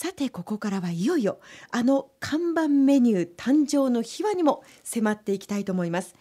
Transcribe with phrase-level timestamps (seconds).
[0.00, 1.40] さてここからはいよいよ
[1.72, 6.14] あの看板メニュー誕生の秘話にも迫っていきたいと思います。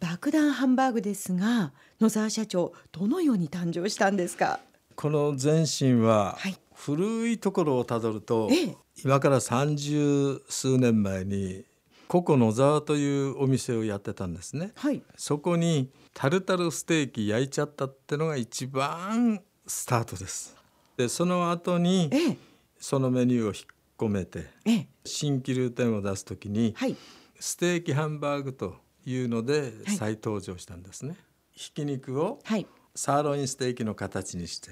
[0.00, 4.58] 爆弾ハンバーグですが野沢社長どのように誕生したんですか？
[4.96, 6.56] この前身ははい。
[6.74, 8.76] 古いところをたどると、ええ。
[9.04, 11.64] 今から三十数年前に
[12.08, 14.72] ココ野沢というお店をやってたんですね。
[14.74, 15.00] はい。
[15.16, 20.56] そこにタルタルステーキ焼いちゃったってのが一番スタートです。
[20.96, 22.36] でその後にええ
[22.82, 23.54] そのメニューを引っ
[23.96, 24.88] 込めてええ。
[25.04, 26.96] 新規流店を出す時にはい。
[27.38, 28.74] ステーキハンバーグと
[29.06, 29.96] いうのではい。
[29.96, 31.14] 再登場したんですね。
[31.52, 32.66] ひき肉をはい。
[32.96, 34.70] サーロインステーキの形にして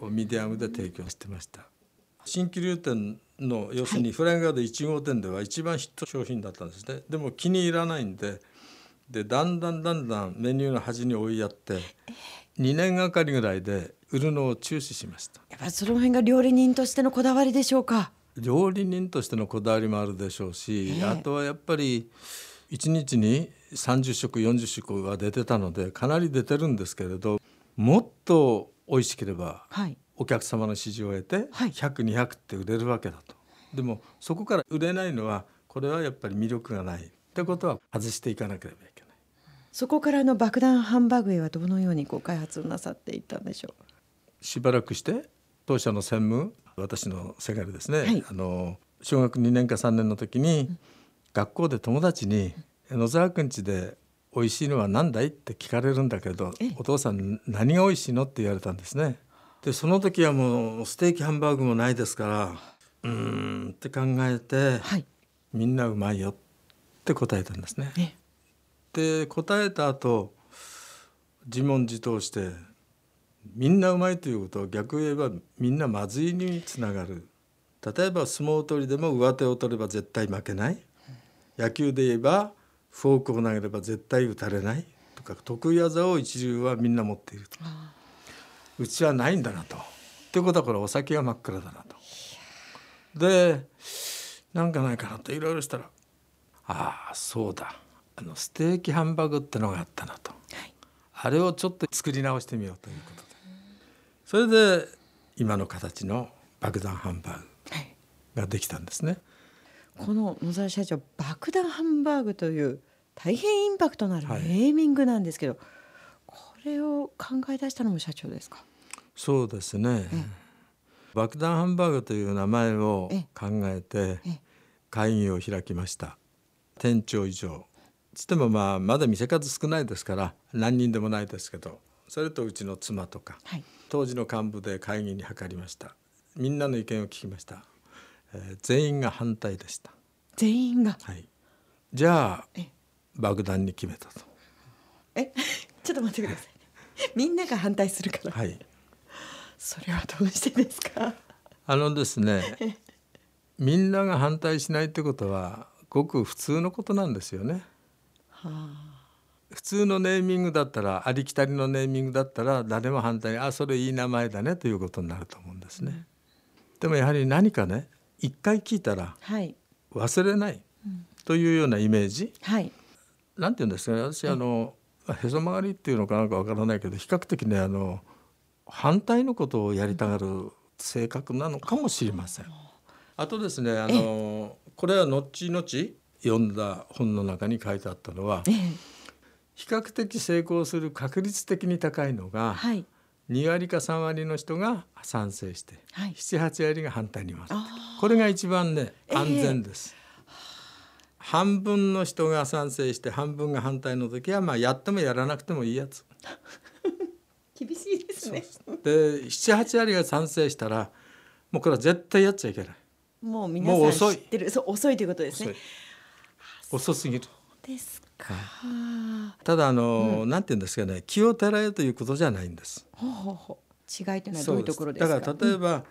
[0.00, 1.68] ミディアムで提供してました。
[2.24, 7.02] 新規流店の要するにフラインガード1号店では一番ヒット商品だったんですね。
[7.10, 8.40] でも気に入らないんで
[9.10, 11.80] でだんだんだんだんメニューの端に追いやって
[12.58, 15.40] 2年がかりぐらいで売るのを中止しました。
[15.50, 18.12] やっぱりその辺が料理人としてのこだわりでしょうか？
[18.36, 21.04] 料理人としてのこだわりもあるでしょうし、ええ。
[21.04, 22.10] あとはやっぱり
[22.70, 27.40] 1日に30食40食は出てたのでかなり出てるんですけれど
[27.76, 29.96] もっと美味しければはい。
[30.16, 31.70] お客様の支持を得てはい。
[31.70, 33.34] 100200って売れるわけだと。
[33.74, 39.10] でもそこから売れないのはこれはやっぱり魅力がないってことは外していかなければいけない。
[39.72, 43.74] そこからの爆弾ハンバーグへはどのようにご開発をなさっていったんでしょ
[44.42, 45.24] しばらくして
[45.64, 50.76] 当社の専務私のせがれですね、はいあの小学2年か3年の時に、
[51.32, 52.54] 学校で友達に
[52.88, 53.98] 「野沢くんちで
[54.32, 59.18] 美味しいのは何だい?」って聞かれるんだけどえ「お父さん何が美味しいの?」って言われたんですね。
[59.62, 62.60] でその時はもうステーキハンバーグもないですから
[63.02, 65.06] うーんって考えて、うはい
[65.52, 66.34] みんなうまいよっ
[67.04, 67.92] て答えたんですね。
[67.98, 68.14] え
[68.92, 70.32] で答えた後
[71.46, 72.50] 自問自答して
[73.54, 77.28] みんなうまいということは逆を言えばみんなまずいにつながる。
[77.84, 80.78] 例えば相撲取りでも上手を取れば絶対負けない。
[81.58, 82.52] 野球で言えば
[82.90, 84.84] フォークを投げれば絶対打たれない。
[85.16, 87.58] とか得意技を一流はみんな持っていると。
[87.62, 87.92] あ
[88.78, 89.76] うちはないんだなと。
[89.76, 89.80] っ
[90.32, 91.96] てことはこれお酒が真っ暗だなと。
[93.18, 93.66] で
[94.54, 95.84] なんかないかなといろいろしたら
[96.66, 97.76] ああそうだ。
[98.16, 100.30] あのステーキハンバーグってのがあったなと。
[100.30, 100.74] はい。
[101.14, 103.11] あれをちょっと作り直してみようということで
[104.32, 104.88] それで
[105.36, 107.94] 今の形の爆弾ハンバーグはい。
[108.34, 109.18] ができたんですね。
[109.98, 112.80] この野沢社長爆弾ハンバーグという
[113.14, 114.42] 大変インパクトのあるネはい。
[114.70, 115.58] ーミングなんですけど、
[116.24, 118.64] これを考え出したのも社長ですか？
[119.14, 120.24] そうですね、ええ。
[121.12, 124.40] 爆弾ハンバーグという名前をええ考えてええ。
[124.88, 126.16] 会議を開きました。
[126.78, 127.66] 店長以上。
[128.14, 135.94] つってもまあまだ店数少ないですから何人でもないですけどそれとうちの妻とかはい当時の幹部で会議に諮りました。
[136.34, 137.62] みんなの意見を聞きました、
[138.32, 139.90] えー全員が反対でした、
[140.34, 140.96] 全員が？
[141.02, 141.28] はい、
[141.92, 142.68] じゃあえ。
[143.16, 144.20] 爆弾に決めたと。
[145.14, 145.30] え？
[145.84, 146.48] ちょっと待ってください。
[147.14, 148.58] みんなが反対するから、はい。
[149.58, 151.14] それはどうしてですか？
[151.66, 152.78] あのですね
[153.58, 157.62] みんなが反対しないってことはごく普通のことなんですよね。
[158.30, 158.91] はあ
[159.52, 166.06] 普通のネーミングだったらありきたりのネーミングだったら誰も反対あそれいい名前だねということになると思うんですね、
[166.80, 169.54] でもやはり何かね一回聞いたらはい。
[169.94, 170.62] 忘れない
[171.24, 172.32] というようなイメージ。
[172.42, 172.72] はい。
[173.36, 174.74] なんて言うんですかね私あの
[175.22, 178.00] へそ曲がりっていうのかなんかわからないけど比較的ねあの
[178.66, 182.46] 反対のことをやりたがる性格なのかもしれません。
[183.16, 183.26] あ。
[183.26, 185.64] とですねあのこれは後々
[186.22, 188.91] 読んだ本の中に書いてあったのはええ
[189.54, 192.84] 比較的成功する確率的に高いのがはい。
[193.30, 196.12] 2割か3割の人が賛成してはい。
[196.14, 199.96] 78割が反対に回るあこれが一番ねええ安全です。
[201.18, 206.04] 半分の人が賛成して半分が反対の時はまあやってもやらなくてもいいやつ。
[207.54, 208.44] 厳しいですね。
[208.82, 210.90] で78割が賛成したら
[211.52, 212.76] もうこれは絶対やっちゃいけない。
[213.24, 214.16] もう皆さん遅い。
[214.16, 214.50] 知ってる。
[214.50, 215.52] そう遅いということです遅い。
[215.52, 215.58] ね
[216.72, 217.24] 遅すぎる。
[217.62, 218.34] ですか、
[219.44, 222.86] ただあの、なんて言うんですかね気をてらえということじゃないんです。
[222.92, 224.14] ほうほうほう。
[224.14, 225.14] 違いというのはどういうところですか？
[225.14, 225.84] だから例えば、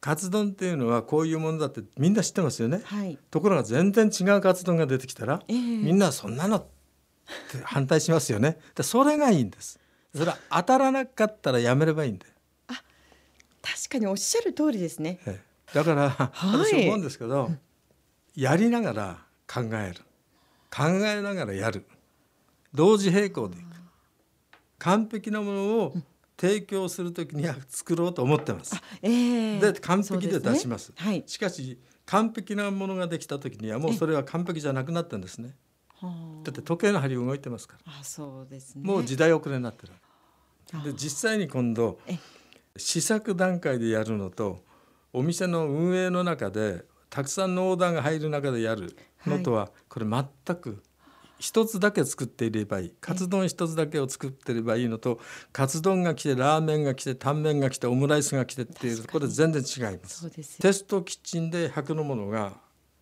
[0.00, 3.18] カツ丼っていうのはこういうものだってみんな知ってますよね、はい。
[3.30, 5.56] ところが全然違うカツ丼が出てきたら、ええ。
[5.56, 6.64] みんなそんなのっ
[7.50, 8.58] て反対しますよね。
[8.74, 9.80] でそれがいいんです。
[10.14, 12.26] それは当たらなかったらやめればいいんで。
[13.62, 15.18] 確かにおっしゃる通りですね。
[15.26, 15.74] ええ。
[15.74, 16.66] だから、はい。
[16.66, 17.50] 私思うんですけど、
[18.36, 19.18] やりながら
[19.52, 20.02] 考える
[20.70, 21.84] 考えながらやる
[22.74, 23.64] 同時並行でいく
[24.78, 25.94] 完璧なものを
[26.36, 28.76] 提供する時には作ろうと思ってます。
[29.02, 30.90] ええで完璧で出します。
[30.90, 31.24] ねはい。
[31.26, 35.56] しかし完璧なものができた時にはもうそれは完璧じゃなくなってんですね。
[35.94, 37.92] はあだって時計の針動いてますから。
[38.00, 38.82] あ、そうですね。
[38.84, 39.92] もう時代遅れになってる。
[40.74, 42.18] あで実際に今度え
[42.76, 44.62] 試作段階でやるのと
[45.12, 48.94] お店の運営の中でたくさんのオーダーが入る中でやる
[49.30, 50.82] のとはこれ全く
[51.38, 55.20] 一つだけ作っていればいいカツ丼一つだけを作っていればいいのと
[55.52, 60.30] カツ丼が来てラーメンが来てタンメンが来てオムライスが来てっていうこれ全然違います。
[60.60, 62.54] テストキッチンで100のものが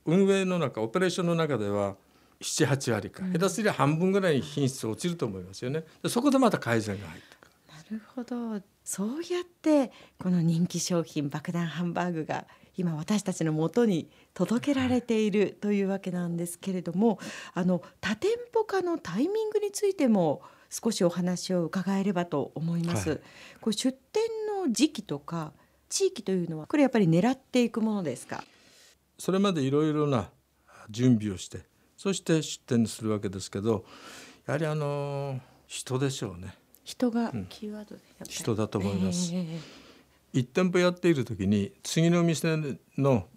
[0.04, 1.96] 運営の中オペレーションの中では
[2.40, 5.84] 78割か、下手すりゃ半分ぐらいに品質落ちると思いますよね。
[6.02, 7.98] でそこでまた改善が入ってくる。
[7.98, 8.73] なるほど。
[8.84, 12.46] そうやってこの人気商品爆弾ハンバーグが
[12.76, 17.18] 今私たちの元に届けられているというわけなんですけれども、
[17.54, 23.10] あの多店舗化のタイミングについても少しお話を伺えればと思います。
[23.10, 23.20] はい
[23.60, 24.22] これ出店
[24.66, 25.52] の時期とか
[25.88, 28.42] 地域というのはこれやっぱり狙っていくものですか？
[29.18, 30.30] それまでいろいろな
[30.90, 31.60] 準備をして
[31.96, 33.84] そして出店するわけですけど
[34.46, 36.54] やはりあの人でしょうね
[36.84, 39.32] 人がうんキーワードでやっぱり人だと思います。
[39.34, 39.84] ええ
[40.34, 42.56] 1店舗やっている時に次の店
[42.98, 43.28] の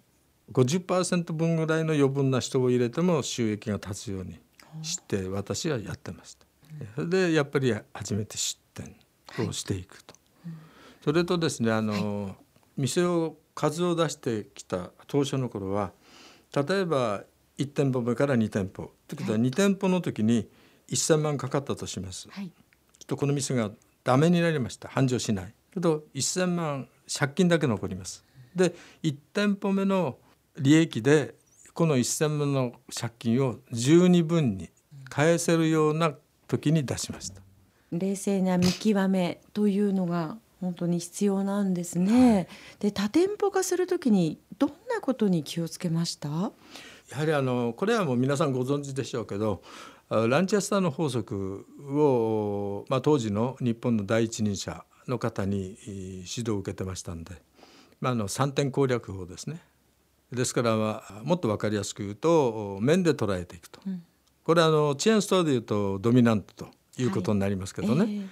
[0.52, 4.40] 50%分ぐらいの余分な人を入れても収益が立つように
[4.82, 6.46] して私はやってました。
[6.96, 8.96] それでやっぱり初めて出店
[9.38, 10.14] をしていくと。
[11.04, 12.36] それとですねあの、
[12.76, 15.92] 店を数を出してきた当初の頃は
[16.54, 17.24] 例えば
[17.58, 18.90] 1店舗目から2店舗。
[19.06, 20.48] ということは2店舗の時に
[20.88, 22.28] 1,000万かかったとします。
[22.30, 22.50] はい。
[23.08, 23.72] とこの店が
[24.04, 24.88] ダメになりました。
[24.88, 25.54] 繁盛しない。
[25.74, 28.24] けど1,000万借金だけ残ります。
[28.54, 30.18] で1店舗目の
[30.58, 31.34] 利益で
[31.74, 34.70] この1,000万の借金を十二分に
[35.08, 36.14] 返せるような
[36.46, 37.42] 時に出しました。
[37.92, 42.48] 冷静な見極めというのが本当に必要なんですね。
[42.80, 46.28] で多店舗化するときにどんなことに気をつけました？
[46.28, 57.32] やはりあのこれはもう皆さんご存知でしょうけどあランチェスターの法則を、まあ、当時の日本の第一人者の方にえー指導を受けてましたんで、
[58.00, 59.60] まあ、あの3点攻略法ですね。
[60.32, 64.02] ですから、まあ、もっと分かりやすく言うと面で捉えていくと、うん。
[64.44, 66.68] これはあのチェーンストアでいうとドミナントと
[66.98, 68.28] いうことになりますけどね、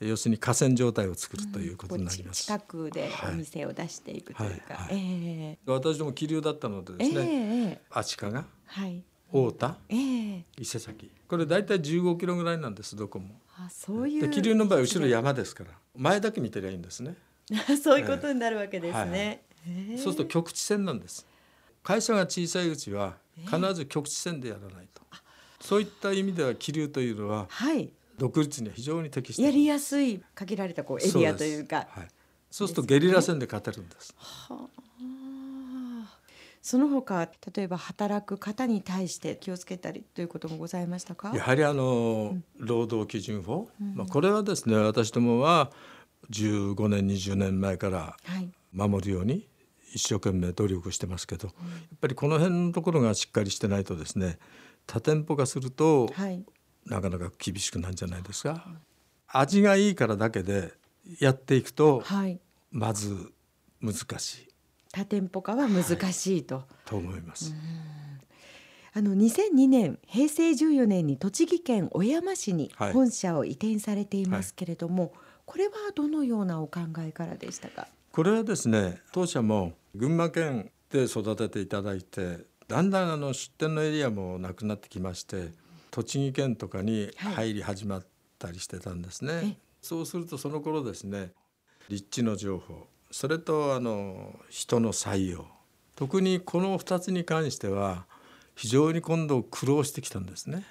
[0.00, 2.44] 要するに河川状態を作るということになります。
[2.44, 4.94] 近くでお店を出していくというか、はい。
[4.94, 4.98] はい。
[4.98, 9.76] え私ども気流だったのでえですね、ええ足利はい、太田？
[9.88, 10.44] ええ。
[10.58, 11.10] 伊勢崎。
[11.28, 13.40] これ大体15キロぐらいなんですどこも。
[13.56, 14.22] あそういう。
[14.22, 15.70] で気流の場合後ろ山ですから。
[15.96, 17.16] 前だけ見てりゃいいんですね。
[17.82, 19.10] そういうことになるわけですはい。
[19.10, 19.44] ね。
[19.66, 19.94] え。
[19.94, 21.26] えそうすると局地戦なんです。
[21.82, 23.16] 会社が小さいうちは
[23.46, 25.02] 必ず局地戦でやらないと。
[25.60, 31.82] そういった意味では気流というのははい、独立には非常に適してやりやすい限られたこうエリアというか。
[31.82, 32.08] そうはい、
[32.50, 34.14] そうするとゲリラ戦で勝てるんです。
[34.16, 35.19] はあ
[36.62, 41.32] その他例えば働く方に対して気をつけたりということもございましたか？
[41.34, 45.70] やはりあの、労働基準法、まあ、これはですね私どもは
[46.30, 48.50] 15年20年前からはい。
[48.72, 49.48] 守るように
[49.94, 54.38] 一生懸命努力してますけど、やっぱりこの辺のところがしっかりしてないとですね
[54.86, 56.44] 多店舗化するとはい。
[56.86, 58.64] なかなか厳しくなるんじゃないですか？
[59.28, 60.72] 味がいいからだけで
[61.20, 62.38] やっていくとはい。
[62.70, 63.32] まず
[63.80, 64.48] 難しい
[64.92, 67.54] 多店舗化は難しいと、と思います。
[68.92, 72.92] あの2002年平成14年に栃木県小山市にはい。
[72.92, 75.12] 本社を移転されていますけれども、
[75.46, 77.86] これはどのようなお考えからでしたか？
[78.12, 85.50] これはですね当社も群馬県で育てていただいてだんだんあの出店のエリアもなくなってきまして
[85.92, 88.06] 栃木県とかに入り始まっ
[88.38, 89.32] たりしてたんですね。
[89.44, 89.56] え。
[89.80, 91.30] そうするとその頃ですね
[91.88, 95.46] 立地の情報それとあの人の採用
[95.96, 98.06] 特にこの2つに関しては
[98.54, 100.64] 非常に今度苦労してきたんですね。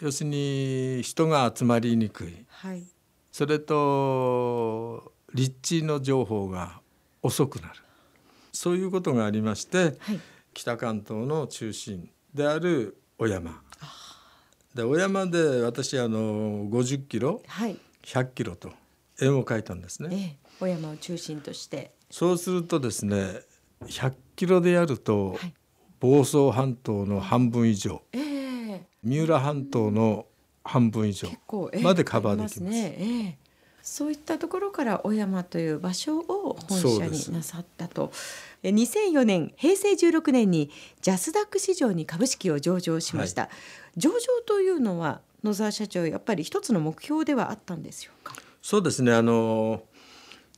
[0.00, 2.44] 要するに人が集まりにくい。
[2.48, 2.84] はい。
[3.32, 6.80] それと立地の情報が
[7.22, 7.74] 遅くなる。
[8.52, 10.20] そういうことがありましてはい。
[10.54, 13.62] 北関東の中心である小山。
[14.74, 18.70] で小山で私あの50キロはい、100キロと
[19.20, 20.38] 円を書いたんですえね。
[20.42, 21.92] え、小山を中心として。
[22.10, 23.42] そうするとですね
[23.84, 25.54] 100キロでやるとはい。
[26.00, 28.02] 房総半島の半分以上。
[28.12, 28.86] ええ。
[29.02, 30.26] 三浦半島の
[30.62, 31.28] 半分以上
[31.82, 32.62] までカバーできます。
[32.62, 32.96] ね。
[32.98, 33.38] ええ。
[33.82, 38.12] そういったところから小山という場所を本社になさったと。
[38.62, 40.70] え2004年平成16年に
[41.00, 43.48] ジャスダック市場に株式を上場しました、
[43.96, 48.34] 上場というのは野沢社長やっぱり一つの目標ではあったんでしょうか？
[48.68, 49.14] そうですね。
[49.14, 49.80] あの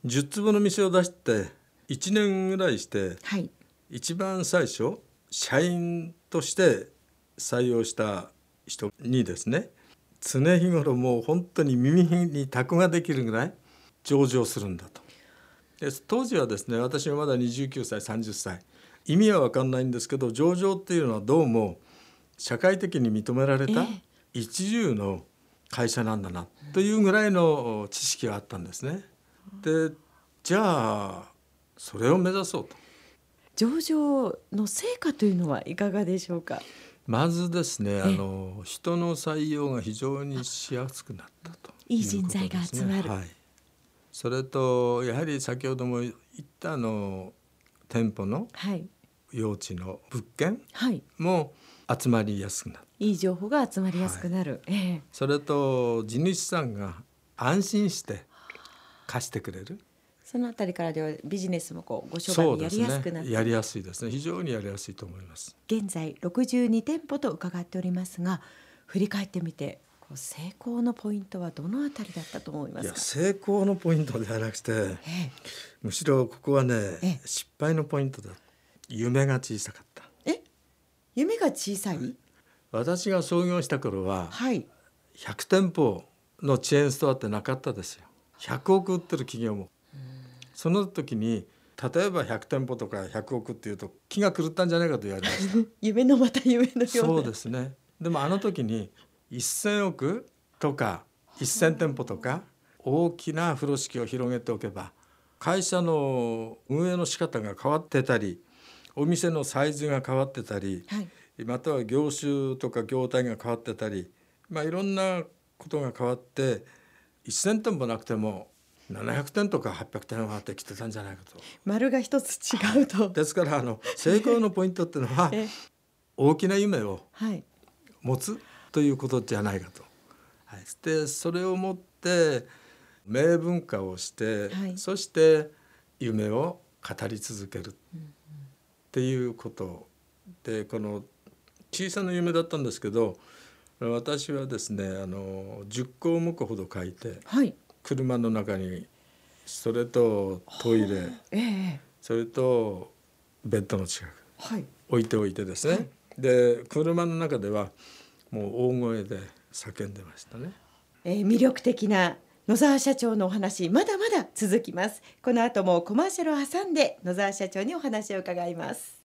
[0.05, 1.45] 10坪の店を出して
[1.87, 3.49] 1年ぐらいしてはい。
[3.89, 4.97] 一番最初
[5.29, 6.89] 社員として
[7.37, 8.29] 採用した
[8.67, 9.69] 人にですね
[10.19, 13.53] 常日頃もう本当に耳にタコができるぐらい
[14.03, 15.01] 上場するんだと。
[15.79, 18.59] で当時はですね私はまだ29歳30歳。
[19.05, 21.79] 意味は分かんないんですけど上場っていうのはどうも
[22.37, 23.87] 社会的に認められたえ。
[24.33, 25.23] 一流の
[25.71, 29.03] 会社なんだなというぐらいの知識があったんですね。
[29.63, 29.91] で
[30.43, 31.31] じゃあ
[31.77, 32.75] それを目指そうと。
[33.55, 36.61] 上場の成果というのはいかがでしょうか？
[37.07, 43.27] まずですねあの人の採用が非常にしやすくなったといい人材が集まるはい、
[44.11, 46.13] それとやはり先ほども言っ
[46.59, 47.33] たあの
[47.89, 48.85] 店舗のはい
[49.31, 51.01] 用地の物件はい。
[51.17, 51.53] も
[51.99, 54.61] 集まりやすくなったいい情報が集まりやすくなる。
[54.67, 55.01] ええ。
[55.11, 56.95] それと地主さんが
[57.35, 58.25] 安心して
[59.07, 59.79] 貸してくれる。
[60.23, 63.35] そのあたりからではビジネスもこうご商売やりやすくなって、ね。
[63.35, 64.11] やりやすいですね。
[64.11, 65.57] 非常にやりやすいと思います。
[65.67, 68.41] 現在62店舗と伺っておりますが
[68.85, 69.79] 振り返ってみて
[70.13, 72.95] 成功のポイントはどのあたりだったと思いますか？
[72.99, 74.97] 成功のポイントではなくてえ
[75.81, 77.21] むしろここはねええ。
[77.25, 78.29] 失敗のポイントだ
[78.95, 80.03] 夢が小さかった。
[80.25, 80.31] え？
[80.31, 80.43] え
[81.15, 82.15] 夢が小さい？
[82.71, 84.65] 私が創業した頃ははい。
[85.15, 86.05] 100店舗
[86.41, 88.05] のチェーンストアってなかったですよ。
[88.39, 89.69] 100億売ってる企業も。
[90.53, 91.47] その時に
[91.81, 95.69] 例えば100店舗とか100億っていうと気が狂ったんじゃないかと言われました。
[95.81, 96.87] 夢のまた夢のような。
[96.87, 97.73] そうですね。
[97.99, 98.91] でもあの時に
[99.31, 100.27] 1,000億
[100.59, 101.03] とか
[101.37, 102.43] 1,000店舗とか
[102.79, 104.91] 大きな風呂敷を広げておけば
[105.39, 108.41] 会社の運営の仕方が変わってたり
[108.95, 111.09] お店のサイズが変わってたりはい。
[111.45, 114.11] または業種とか業態が変わってたり、
[114.49, 115.23] まあ、いろんな
[115.57, 116.65] ことが変わって
[117.25, 118.51] 1,000店舗なくても
[118.91, 121.39] 700点とか800点はできてたんじゃないかと。
[121.65, 123.09] 丸が一つ違うと。
[123.13, 125.47] ですからあの成功のポイントっていうのは え
[126.17, 127.43] 大きな夢をはい。
[128.01, 128.39] 持つ
[128.71, 129.83] ということじゃないかと。
[130.45, 132.45] はい、でそれを持って
[133.05, 135.49] 名文化をして、はいそして
[135.99, 137.75] 夢を語り続ける
[138.91, 139.87] っていうこと
[140.43, 141.03] でこの
[141.71, 143.15] 小さな夢だったんですけど
[143.79, 147.55] 私はですねあの10項目ほど書いてはい。
[147.83, 148.85] 車の中に
[149.45, 152.91] それとトイレええそれと
[153.45, 154.65] ベッドの近くはい。
[154.89, 157.69] 置いておいてですね、で車の中では
[158.29, 159.19] もう大声で
[159.53, 160.51] 叫んでましたね。
[161.05, 162.17] えー魅力的な
[162.47, 165.03] 野沢社長のお話まだまだ続きます。
[165.21, 168.99] この後もコマーシャルを挟んで野沢社長にお話を伺います。